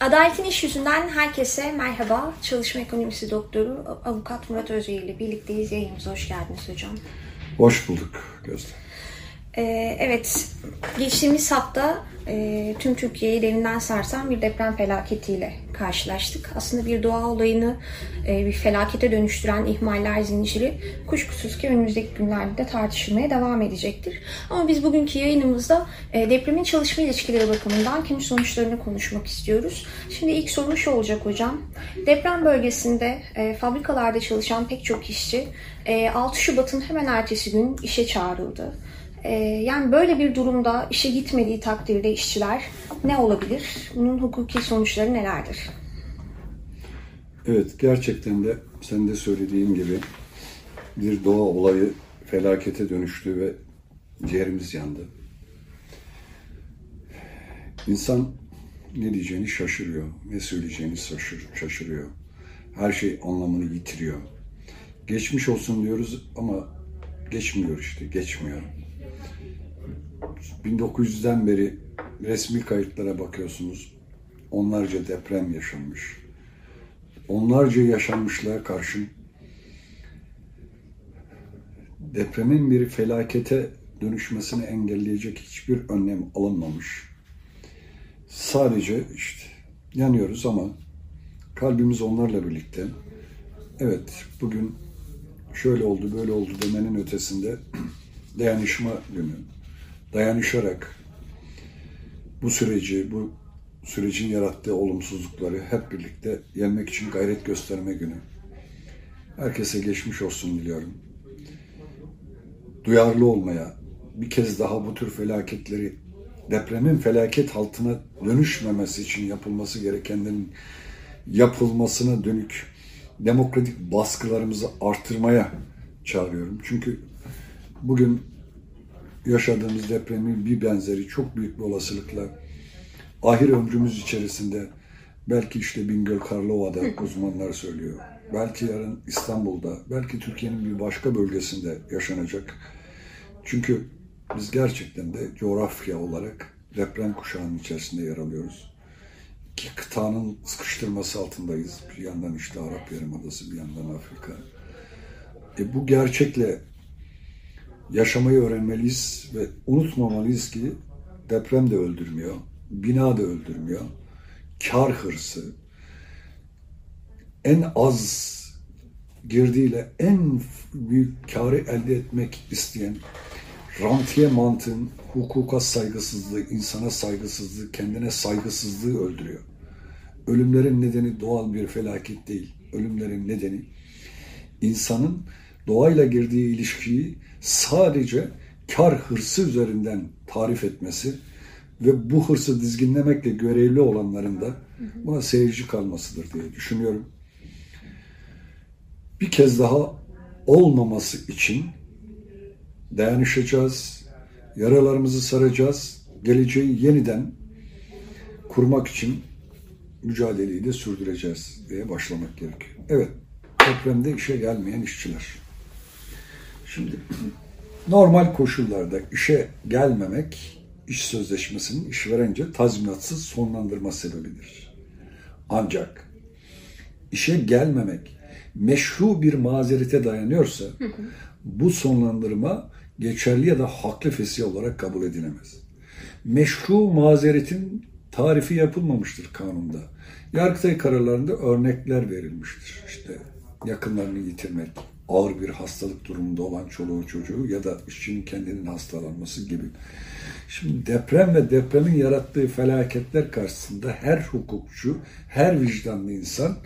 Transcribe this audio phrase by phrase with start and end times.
[0.00, 2.34] Adaletin İş Yüzünden herkese merhaba.
[2.42, 5.72] Çalışma Ekonomisi Doktoru Avukat Murat Özbey ile birlikteyiz.
[5.72, 6.90] Yayınımıza hoş geldiniz hocam.
[7.58, 8.83] Hoş bulduk Gözde.
[9.56, 10.46] Ee, evet,
[10.98, 16.50] geçtiğimiz hafta e, tüm Türkiye'yi derinden sarsan bir deprem felaketiyle karşılaştık.
[16.56, 17.76] Aslında bir doğa olayını
[18.28, 20.74] e, bir felakete dönüştüren ihmaller zinciri
[21.06, 24.22] kuşkusuz ki önümüzdeki günlerde de tartışılmaya devam edecektir.
[24.50, 29.86] Ama biz bugünkü yayınımızda e, depremin çalışma ilişkileri bakımından kendi sonuçlarını konuşmak istiyoruz.
[30.18, 31.62] Şimdi ilk soru şu olacak hocam.
[32.06, 33.18] Deprem bölgesinde
[33.60, 35.48] fabrikalarda çalışan pek çok işçi
[35.86, 38.74] e, 6 Şubat'ın hemen ertesi gün işe çağrıldı.
[39.24, 42.62] Ee, yani böyle bir durumda işe gitmediği takdirde işçiler
[43.04, 43.92] ne olabilir?
[43.94, 45.70] Bunun hukuki sonuçları nelerdir?
[47.46, 49.98] Evet, gerçekten de sen de söylediğin gibi
[50.96, 51.92] bir doğa olayı
[52.26, 53.52] felakete dönüştü ve
[54.26, 55.08] ciğerimiz yandı.
[57.86, 58.30] İnsan
[58.96, 62.08] ne diyeceğini şaşırıyor, ne söyleyeceğini şaşır, şaşırıyor.
[62.74, 64.20] Her şey anlamını yitiriyor.
[65.06, 66.68] Geçmiş olsun diyoruz ama
[67.30, 68.62] geçmiyor işte, geçmiyor.
[70.64, 71.74] 1900'den beri
[72.22, 73.94] resmi kayıtlara bakıyorsunuz.
[74.50, 76.16] Onlarca deprem yaşanmış.
[77.28, 79.08] Onlarca yaşanmışlığa karşın
[82.14, 83.70] depremin bir felakete
[84.00, 87.10] dönüşmesini engelleyecek hiçbir önlem alınmamış.
[88.28, 89.42] Sadece işte
[89.94, 90.62] yanıyoruz ama
[91.54, 92.86] kalbimiz onlarla birlikte.
[93.80, 94.74] Evet bugün
[95.54, 97.56] şöyle oldu böyle oldu demenin ötesinde
[98.38, 99.32] dayanışma günü
[100.14, 100.96] dayanışarak
[102.42, 103.30] bu süreci, bu
[103.84, 108.16] sürecin yarattığı olumsuzlukları hep birlikte yenmek için gayret gösterme günü.
[109.36, 110.94] Herkese geçmiş olsun diliyorum.
[112.84, 113.76] Duyarlı olmaya,
[114.14, 115.96] bir kez daha bu tür felaketleri
[116.50, 120.52] depremin felaket altına dönüşmemesi için yapılması gerekenlerin
[121.26, 122.66] yapılmasına dönük
[123.20, 125.52] demokratik baskılarımızı artırmaya
[126.04, 126.58] çağırıyorum.
[126.64, 127.00] Çünkü
[127.82, 128.33] bugün
[129.26, 132.22] yaşadığımız depremin bir benzeri çok büyük bir olasılıkla
[133.22, 134.70] ahir ömrümüz içerisinde
[135.28, 137.98] belki işte Bingöl Karlova'da uzmanlar söylüyor.
[138.34, 142.54] Belki yarın İstanbul'da, belki Türkiye'nin bir başka bölgesinde yaşanacak.
[143.44, 143.88] Çünkü
[144.36, 148.74] biz gerçekten de coğrafya olarak deprem kuşağının içerisinde yer alıyoruz.
[149.52, 151.80] İki kıtanın sıkıştırması altındayız.
[151.90, 154.32] Bir yandan işte Arap Yarımadası, bir yandan Afrika.
[155.58, 156.60] E bu gerçekle
[157.90, 160.72] yaşamayı öğrenmeliyiz ve unutmamalıyız ki
[161.30, 162.36] deprem de öldürmüyor,
[162.70, 163.80] bina da öldürmüyor.
[164.70, 165.44] Kar hırsı,
[167.44, 168.34] en az
[169.28, 170.40] girdiğiyle en
[170.74, 172.96] büyük karı elde etmek isteyen
[173.80, 179.40] rantiye mantığın hukuka saygısızlığı, insana saygısızlığı, kendine saygısızlığı öldürüyor.
[180.26, 182.54] Ölümlerin nedeni doğal bir felaket değil.
[182.72, 183.64] Ölümlerin nedeni
[184.60, 185.22] insanın
[185.66, 188.28] doğayla girdiği ilişkiyi sadece
[188.76, 191.14] kar hırsı üzerinden tarif etmesi
[191.80, 194.56] ve bu hırsı dizginlemekle görevli olanların da
[195.04, 197.04] buna seyirci kalmasıdır diye düşünüyorum.
[199.20, 199.92] Bir kez daha
[200.46, 201.64] olmaması için
[202.96, 204.04] dayanışacağız,
[204.56, 207.32] yaralarımızı saracağız, geleceği yeniden
[208.48, 209.20] kurmak için
[210.02, 212.76] mücadeleyi de sürdüreceğiz diye başlamak gerekiyor.
[212.88, 213.08] Evet,
[213.60, 215.43] depremde işe gelmeyen işçiler.
[216.74, 216.96] Şimdi
[217.88, 224.74] normal koşullarda işe gelmemek iş sözleşmesinin işverence tazminatsız sonlandırma sebebidir.
[225.48, 226.08] Ancak
[227.12, 228.18] işe gelmemek
[228.54, 230.64] meşru bir mazerete dayanıyorsa
[231.44, 235.56] bu sonlandırma geçerli ya da haklı fesih olarak kabul edilemez.
[236.24, 239.78] Meşru mazeretin tarifi yapılmamıştır kanunda.
[240.32, 242.84] Yargıtay kararlarında örnekler verilmiştir.
[242.88, 243.18] İşte
[243.66, 244.70] yakınlarını yitirmek,
[245.08, 249.64] ağır bir hastalık durumunda olan çoluğu çocuğu ya da işçinin kendinin hastalanması gibi.
[250.48, 254.98] Şimdi deprem ve depremin yarattığı felaketler karşısında her hukukçu,
[255.28, 256.56] her vicdanlı insan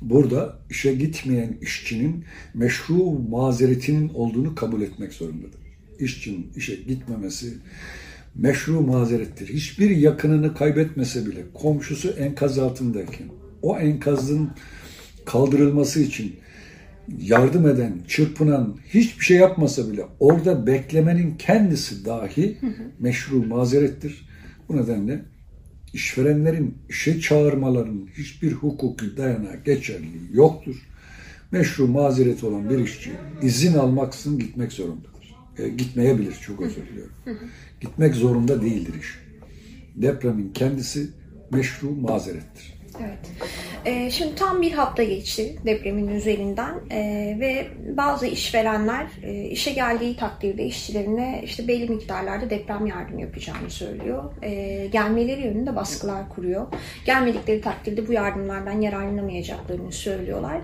[0.00, 2.24] burada işe gitmeyen işçinin
[2.54, 5.60] meşru mazeretinin olduğunu kabul etmek zorundadır.
[5.98, 7.54] İşçinin işe gitmemesi
[8.34, 9.48] meşru mazerettir.
[9.48, 13.26] Hiçbir yakınını kaybetmese bile komşusu enkaz altındayken
[13.62, 14.50] o enkazın
[15.24, 16.36] kaldırılması için
[17.20, 22.58] yardım eden, çırpınan, hiçbir şey yapmasa bile orada beklemenin kendisi dahi
[22.98, 24.28] meşru mazerettir.
[24.68, 25.22] Bu nedenle
[25.92, 30.76] işverenlerin işe çağırmalarının hiçbir hukuki dayanağı geçerliliği yoktur.
[31.52, 33.12] Meşru mazeret olan bir işçi
[33.42, 35.34] izin almaksızın gitmek zorundadır.
[35.58, 37.14] E, gitmeyebilir, çok özür diliyorum.
[37.80, 39.18] Gitmek zorunda değildir iş.
[39.94, 41.08] Depremin kendisi
[41.50, 42.74] meşru mazerettir.
[43.00, 43.32] Evet.
[43.86, 47.66] Ee, şimdi tam bir hafta geçti depremin üzerinden ee, ve
[47.96, 54.24] bazı işverenler e, işe geldiği takdirde işçilerine işte belli miktarlarda deprem yardım yapacağını söylüyor.
[54.42, 56.66] Ee, gelmeleri yönünde baskılar kuruyor.
[57.06, 60.60] Gelmedikleri takdirde bu yardımlardan yararlanamayacaklarını söylüyorlar.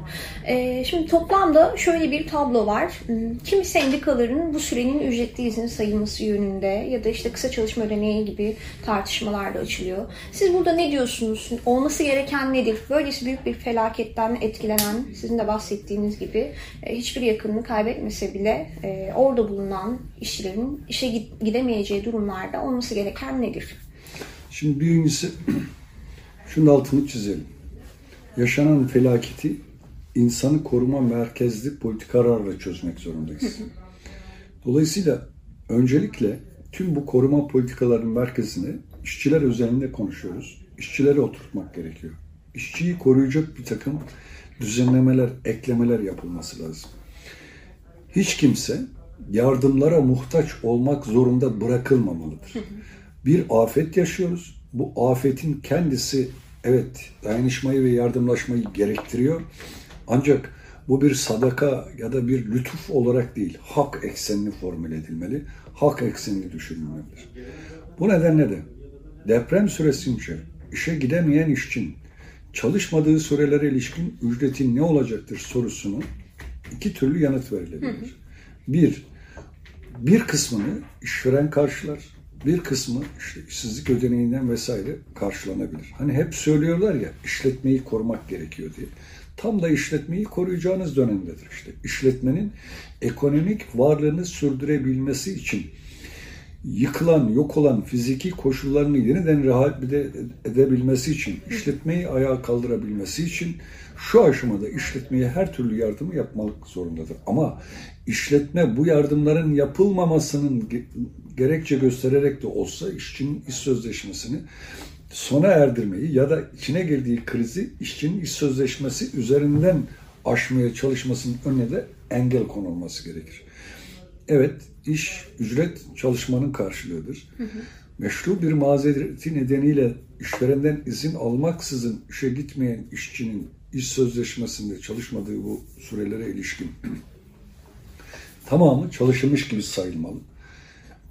[0.47, 2.93] Ee, şimdi toplamda şöyle bir tablo var.
[3.07, 8.25] Hmm, kimi sendikaların bu sürenin ücretli izin sayılması yönünde ya da işte kısa çalışma ödeneği
[8.25, 8.57] gibi
[8.87, 10.13] tartışmalar da açılıyor.
[10.33, 11.51] Siz burada ne diyorsunuz?
[11.67, 12.77] Olması gereken nedir?
[13.11, 16.53] Böylesi büyük bir felaketten etkilenen, sizin de bahsettiğiniz gibi
[16.83, 21.09] e, hiçbir yakınını kaybetmese bile e, orada bulunan işçilerin işe
[21.45, 23.77] gidemeyeceği durumlarda olması gereken nedir?
[24.51, 25.29] Şimdi birincisi
[26.47, 27.45] şunun altını çizelim.
[28.37, 29.57] Yaşanan felaketi
[30.15, 33.59] insanı koruma merkezli politikalarla çözmek zorundayız.
[34.65, 35.29] Dolayısıyla
[35.69, 36.39] öncelikle
[36.73, 40.67] tüm bu koruma politikalarının merkezine işçiler özelinde konuşuyoruz.
[40.79, 42.15] İşçileri oturtmak gerekiyor.
[42.55, 44.01] İşçiyi koruyacak bir takım
[44.61, 46.91] düzenlemeler, eklemeler yapılması lazım.
[48.17, 48.81] Hiç kimse
[49.31, 52.53] yardımlara muhtaç olmak zorunda bırakılmamalıdır.
[53.25, 54.63] Bir afet yaşıyoruz.
[54.73, 56.29] Bu afetin kendisi
[56.65, 59.41] evet dayanışmayı ve yardımlaşmayı gerektiriyor.
[60.07, 60.55] Ancak
[60.89, 65.45] bu bir sadaka ya da bir lütuf olarak değil, hak eksenli formüle edilmeli,
[65.75, 67.29] hak eksenli düşünülmelidir.
[67.99, 68.59] Bu nedenle de
[69.29, 70.37] deprem süresince
[70.73, 71.95] işe gidemeyen işçinin
[72.53, 76.03] çalışmadığı sürelere ilişkin ücretin ne olacaktır sorusunu
[76.77, 78.17] iki türlü yanıt verilebilir.
[78.69, 79.07] Bir,
[79.99, 81.99] bir kısmını işveren karşılar,
[82.47, 85.93] bir kısmı işte işsizlik ödeneğinden vesaire karşılanabilir.
[85.99, 88.87] Hani hep söylüyorlar ya işletmeyi korumak gerekiyor diye.
[89.37, 91.71] Tam da işletmeyi koruyacağınız dönemdedir işte.
[91.85, 92.53] İşletmenin
[93.03, 95.67] ekonomik varlığını sürdürebilmesi için
[96.65, 100.11] yıkılan, yok olan fiziki koşullarını yeniden rehabilite
[100.45, 103.57] edebilmesi için, işletmeyi ayağa kaldırabilmesi için
[103.97, 107.17] şu aşamada işletmeye her türlü yardımı yapmak zorundadır.
[107.27, 107.63] Ama
[108.07, 110.69] işletme bu yardımların yapılmamasının
[111.37, 114.39] gerekçe göstererek de olsa işçinin iş sözleşmesini
[115.11, 119.83] sona erdirmeyi ya da içine girdiği krizi işçinin iş sözleşmesi üzerinden
[120.25, 123.43] aşmaya çalışmasının önüne de engel konulması gerekir.
[124.29, 124.55] Evet,
[124.87, 127.29] iş, ücret çalışmanın karşılığıdır.
[127.37, 127.63] Hı hı.
[127.99, 136.31] Meşru bir mazereti nedeniyle işverenden izin almaksızın işe gitmeyen işçinin iş sözleşmesinde çalışmadığı bu sürelere
[136.31, 136.71] ilişkin
[138.47, 140.19] tamamı çalışılmış gibi sayılmalı.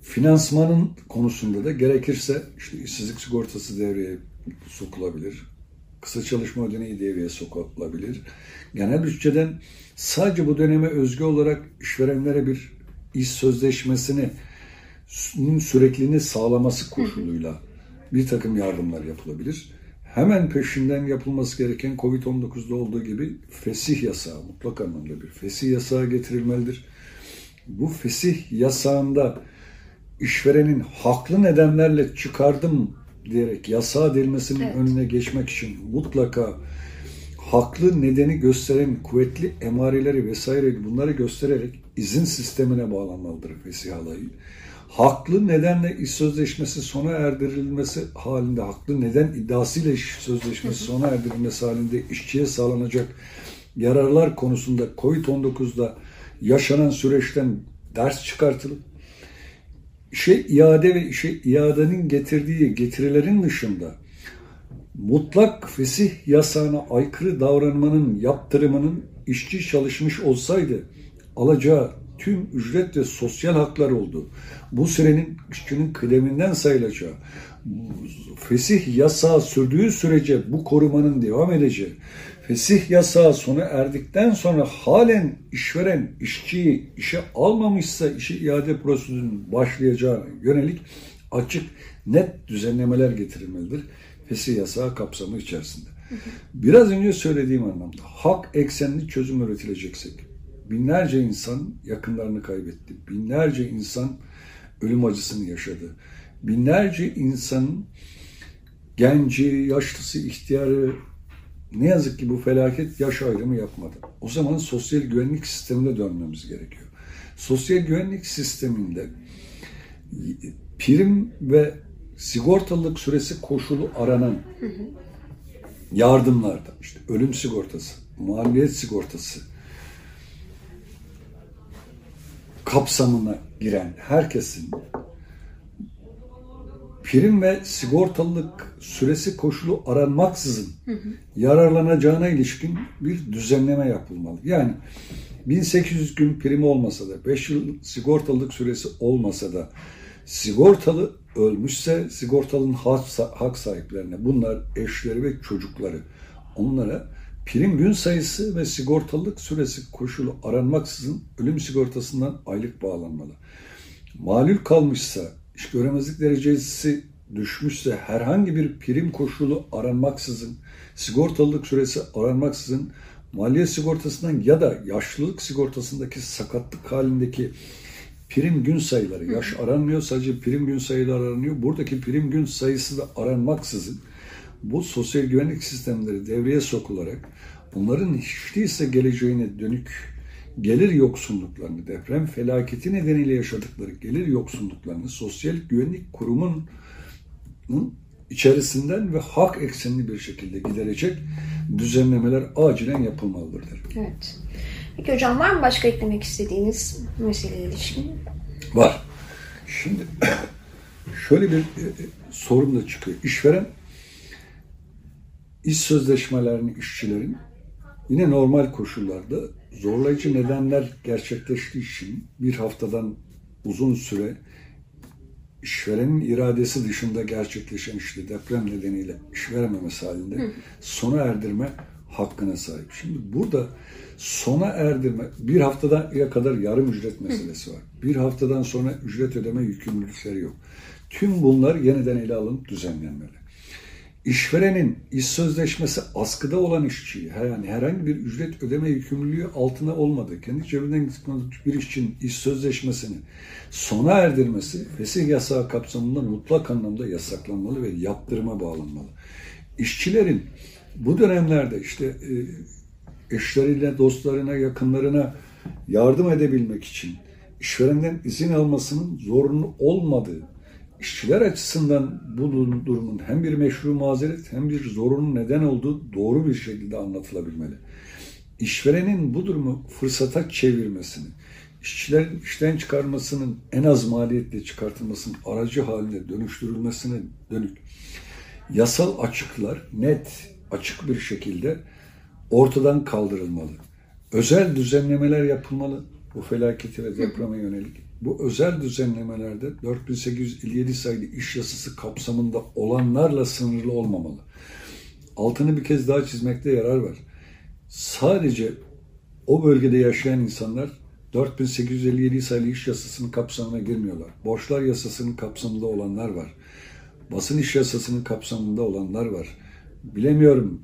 [0.01, 4.17] Finansmanın konusunda da gerekirse işte işsizlik sigortası devreye
[4.67, 5.47] sokulabilir.
[6.01, 8.21] Kısa çalışma ödeneği devreye sokulabilir.
[8.75, 9.61] Genel bütçeden
[9.95, 12.78] sadece bu döneme özgü olarak işverenlere bir
[13.13, 14.29] iş sözleşmesini
[15.61, 17.59] sürekliliğini sağlaması koşuluyla
[18.13, 19.71] bir takım yardımlar yapılabilir.
[20.03, 26.85] Hemen peşinden yapılması gereken Covid-19'da olduğu gibi fesih yasağı, mutlak anlamda bir fesih yasağı getirilmelidir.
[27.67, 29.41] Bu fesih yasağında
[30.19, 32.95] işverenin haklı nedenlerle çıkardım
[33.25, 34.75] diyerek yasağı delmesinin evet.
[34.75, 36.57] önüne geçmek için mutlaka
[37.51, 44.29] haklı nedeni gösteren kuvvetli emareleri vesaire bunları göstererek izin sistemine bağlanmalıdır fesih alayı.
[44.89, 52.03] Haklı nedenle iş sözleşmesi sona erdirilmesi halinde, haklı neden iddiasıyla iş sözleşmesi sona erdirilmesi halinde
[52.11, 53.07] işçiye sağlanacak
[53.75, 55.95] yararlar konusunda COVID-19'da
[56.41, 57.55] yaşanan süreçten
[57.95, 58.79] ders çıkartılıp
[60.11, 63.95] işe iade ve işe iadenin getirdiği getirilerin dışında
[65.07, 70.83] mutlak fesih yasağına aykırı davranmanın yaptırımının işçi çalışmış olsaydı
[71.35, 74.29] alacağı tüm ücret ve sosyal haklar oldu.
[74.71, 77.13] Bu sürenin işçinin kıdeminden sayılacağı,
[78.35, 81.93] fesih yasağı sürdüğü sürece bu korumanın devam edeceği,
[82.47, 90.81] fesih yasağı sona erdikten sonra halen işveren işçiyi işe almamışsa işe iade prosedürünün başlayacağı yönelik
[91.31, 91.63] açık
[92.05, 93.81] net düzenlemeler getirilmelidir.
[94.29, 95.89] Fesih yasağı kapsamı içerisinde.
[96.53, 100.09] Biraz önce söylediğim anlamda hak eksenli çözüm üretilecekse
[100.69, 102.95] binlerce insan yakınlarını kaybetti.
[103.09, 104.17] Binlerce insan
[104.81, 105.95] ölüm acısını yaşadı.
[106.43, 107.85] Binlerce insan
[108.97, 110.95] genci, yaşlısı, ihtiyarı
[111.75, 113.95] ne yazık ki bu felaket yaş ayrımı yapmadı.
[114.21, 116.87] O zaman sosyal güvenlik sistemine dönmemiz gerekiyor.
[117.37, 119.09] Sosyal güvenlik sisteminde
[120.79, 121.88] prim ve
[122.19, 124.35] sigortalılık süresi koşulu aranan
[125.91, 129.39] yardımlarda işte ölüm sigortası, maliyet sigortası,
[132.65, 134.71] kapsamına giren herkesin
[137.03, 140.67] prim ve sigortalılık süresi koşulu aranmaksızın
[141.35, 144.37] yararlanacağına ilişkin bir düzenleme yapılmalı.
[144.43, 144.73] Yani
[145.45, 149.69] 1800 gün primi olmasa da 5 yıl sigortalılık süresi olmasa da
[150.29, 152.73] sigortalı ölmüşse sigortalının
[153.35, 156.01] hak sahiplerine bunlar eşleri ve çocukları
[156.55, 157.07] onlara
[157.45, 163.31] prim gün sayısı ve sigortalılık süresi koşulu aranmaksızın ölüm sigortasından aylık bağlanmalı.
[164.19, 165.21] Malul kalmışsa,
[165.55, 167.03] iş göremezlik derecesi
[167.35, 170.57] düşmüşse herhangi bir prim koşulu aranmaksızın,
[170.95, 172.91] sigortalılık süresi aranmaksızın
[173.33, 177.51] maliye sigortasından ya da yaşlılık sigortasındaki sakatlık halindeki
[178.29, 181.61] prim gün sayıları, yaş aranmıyor sadece prim gün sayıları aranıyor.
[181.61, 183.99] Buradaki prim gün sayısı da aranmaksızın
[184.63, 187.29] bu sosyal güvenlik sistemleri devreye sokularak
[187.75, 189.89] bunların hiç değilse geleceğine dönük
[190.61, 196.65] gelir yoksunluklarını, deprem felaketi nedeniyle yaşadıkları gelir yoksunluklarını sosyal güvenlik kurumunun
[198.29, 201.17] içerisinden ve hak eksenli bir şekilde giderecek
[201.77, 203.63] düzenlemeler acilen yapılmalıdır.
[203.95, 204.39] Evet.
[204.99, 208.11] Peki hocam var mı başka eklemek istediğiniz meseleye ilişkin?
[208.73, 209.01] Var.
[209.67, 210.07] Şimdi
[211.27, 213.17] şöyle bir e, e, sorun da çıkıyor.
[213.23, 213.67] İşveren
[215.63, 217.37] iş sözleşmelerini işçilerin
[218.09, 219.35] yine normal koşullarda
[219.71, 223.15] zorlayıcı nedenler gerçekleştiği için bir haftadan
[223.63, 224.37] uzun süre
[225.63, 230.51] işverenin iradesi dışında gerçekleşen işte deprem nedeniyle iş verememesi halinde
[230.81, 231.69] sona erdirme
[232.19, 232.91] hakkına sahip.
[233.01, 233.67] Şimdi burada
[234.17, 237.79] sona erdirme bir haftadan ya kadar yarım ücret meselesi var.
[238.03, 240.55] Bir haftadan sonra ücret ödeme yükümlülükleri yok.
[241.09, 243.39] Tüm bunlar yeniden ele alınıp düzenlenmeli.
[244.25, 250.41] İşverenin iş sözleşmesi askıda olan işçiyi yani herhangi bir ücret ödeme yükümlülüğü altına olmadı.
[250.41, 251.09] Kendi cebinden
[251.65, 253.17] bir işçinin iş sözleşmesini
[253.71, 259.07] sona erdirmesi fesih yasağı kapsamında mutlak anlamda yasaklanmalı ve yaptırıma bağlanmalı.
[259.77, 260.45] İşçilerin
[260.99, 265.35] bu dönemlerde işte e, eşleriyle, dostlarına, yakınlarına
[265.87, 267.15] yardım edebilmek için
[267.59, 270.41] işverenden izin almasının zorunlu olmadığı
[270.99, 272.51] işçiler açısından bu
[272.85, 277.75] durumun hem bir meşru mazeret hem bir zorunun neden olduğu doğru bir şekilde anlatılabilmeli.
[278.59, 281.27] İşverenin bu durumu fırsata çevirmesini,
[281.81, 287.17] işçiler işten çıkarmasının en az maliyetle çıkartılmasının aracı haline dönüştürülmesine
[287.51, 287.77] dönük
[288.73, 291.79] yasal açıklar net, açık bir şekilde
[292.51, 293.71] ortadan kaldırılmalı.
[294.31, 301.95] Özel düzenlemeler yapılmalı bu felaketi ve depreme yönelik bu özel düzenlemelerde 4857 sayılı iş yasası
[301.95, 304.37] kapsamında olanlarla sınırlı olmamalı.
[305.35, 307.17] Altını bir kez daha çizmekte yarar var.
[307.87, 308.73] Sadece
[309.47, 310.89] o bölgede yaşayan insanlar
[311.33, 314.29] 4857 sayılı iş yasasının kapsamına girmiyorlar.
[314.45, 316.53] Borçlar yasasının kapsamında olanlar var.
[317.31, 319.47] Basın iş yasasının kapsamında olanlar var.
[320.03, 320.81] Bilemiyorum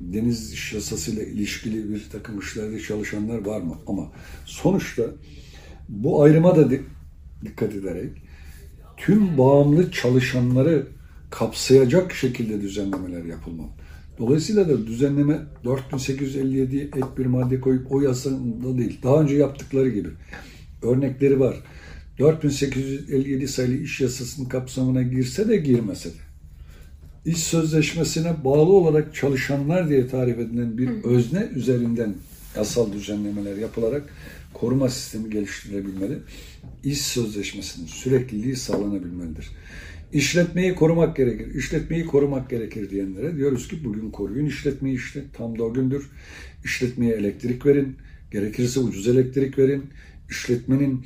[0.00, 3.78] deniz yasasıyla ilişkili bir takım işlerde çalışanlar var mı?
[3.86, 4.12] Ama
[4.44, 5.02] sonuçta
[5.88, 6.70] bu ayrıma da
[7.42, 8.22] dikkat ederek
[8.96, 10.86] tüm bağımlı çalışanları
[11.30, 13.68] kapsayacak şekilde düzenlemeler yapılmalı.
[14.18, 18.98] Dolayısıyla da düzenleme 4857 ek bir madde koyup o yasada değil.
[19.02, 20.08] Daha önce yaptıkları gibi.
[20.82, 21.56] Örnekleri var.
[22.18, 26.25] 4857 sayılı iş yasasının kapsamına girse de girmese de
[27.26, 32.14] iş sözleşmesine bağlı olarak çalışanlar diye tarif edilen bir özne üzerinden
[32.56, 34.02] yasal düzenlemeler yapılarak
[34.54, 36.18] koruma sistemi geliştirilebilmeli.
[36.84, 39.50] İş sözleşmesinin sürekliliği sağlanabilmelidir.
[40.12, 41.54] İşletmeyi korumak gerekir.
[41.54, 45.24] İşletmeyi korumak gerekir diyenlere diyoruz ki bugün koruyun işletmeyi işte.
[45.36, 46.10] Tam da o gündür.
[46.64, 47.96] İşletmeye elektrik verin.
[48.32, 49.84] Gerekirse ucuz elektrik verin.
[50.30, 51.04] İşletmenin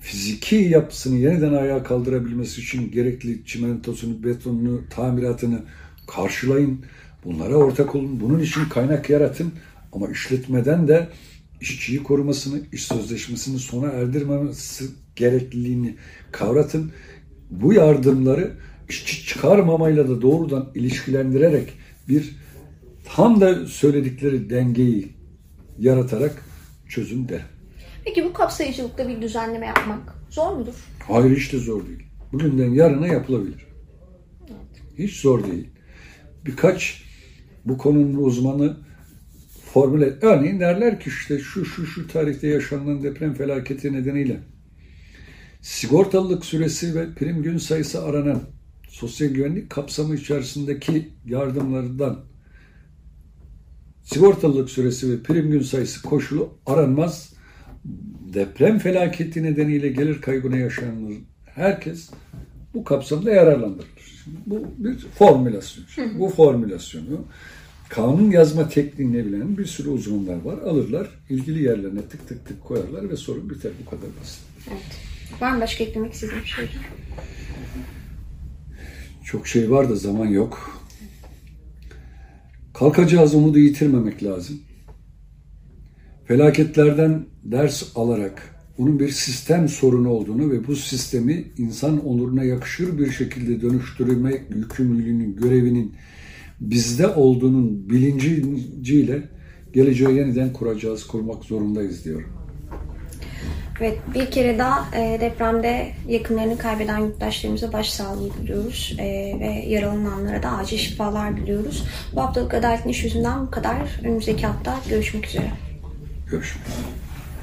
[0.00, 5.62] fiziki yapısını yeniden ayağa kaldırabilmesi için gerekli çimentosunu, betonunu, tamiratını
[6.06, 6.84] karşılayın.
[7.24, 8.20] Bunlara ortak olun.
[8.20, 9.52] Bunun için kaynak yaratın.
[9.92, 11.08] Ama işletmeden de
[11.60, 14.84] işçiyi korumasını, iş sözleşmesini sona erdirmemesi
[15.16, 15.94] gerekliliğini
[16.32, 16.92] kavratın.
[17.50, 18.52] Bu yardımları
[18.88, 21.72] işçi çıkarmamayla da doğrudan ilişkilendirerek
[22.08, 22.36] bir
[23.04, 25.08] tam da söyledikleri dengeyi
[25.78, 26.44] yaratarak
[26.88, 27.57] çözüm der.
[28.08, 30.74] Peki bu kapsayıcılıkta bir düzenleme yapmak zor mudur?
[31.08, 32.02] Hayır hiç de zor değil.
[32.32, 33.66] Bugünden yarına yapılabilir.
[34.40, 34.82] Evet.
[34.98, 35.68] Hiç zor değil.
[36.46, 37.04] Birkaç
[37.64, 38.76] bu konunun uzmanı
[39.72, 40.14] formüle.
[40.22, 44.40] Örneğin derler ki işte şu şu şu tarihte yaşanan deprem felaketi nedeniyle
[45.60, 48.40] sigortalılık süresi ve prim gün sayısı aranan
[48.88, 52.24] sosyal güvenlik kapsamı içerisindeki yardımlardan
[54.02, 57.37] sigortalılık süresi ve prim gün sayısı koşulu aranmaz.
[58.34, 61.14] Deprem felaketi nedeniyle gelir kaybına yaşayan
[61.44, 62.10] herkes
[62.74, 64.22] bu kapsamda yararlandırılır.
[64.24, 65.84] Şimdi bu bir formülasyon.
[65.94, 67.24] Şimdi bu formülasyonu
[67.88, 70.58] kanun yazma tekniğini bilen bir sürü uzmanlar var.
[70.58, 73.72] Alırlar, ilgili yerlerine tık tık tık koyarlar ve sorun biter.
[73.86, 74.40] Bu kadar basit.
[74.70, 75.40] Evet.
[75.40, 76.68] Var mı başka eklemek istediğim bir şey?
[79.24, 80.82] Çok şey var da zaman yok.
[82.74, 84.60] Kalkacağız umudu yitirmemek lazım.
[86.28, 88.42] Felaketlerden ders alarak
[88.78, 95.36] bunun bir sistem sorunu olduğunu ve bu sistemi insan onuruna yakışır bir şekilde dönüştürmek yükümlülüğünün,
[95.36, 95.94] görevinin
[96.60, 99.22] bizde olduğunun bilinciyle
[99.72, 102.32] geleceği yeniden kuracağız, kurmak zorundayız diyorum.
[103.80, 109.04] Evet, bir kere daha e, depremde yakınlarını kaybeden yurttaşlarımıza başsağlığı diliyoruz e,
[109.40, 111.84] ve yaralananlara da acil şifalar diliyoruz.
[112.14, 114.00] Bu haftalık Adaletin İş Yüzünden bu kadar.
[114.04, 115.67] Önümüzdeki hafta görüşmek üzere.
[116.30, 116.97] Görüşmek üzere.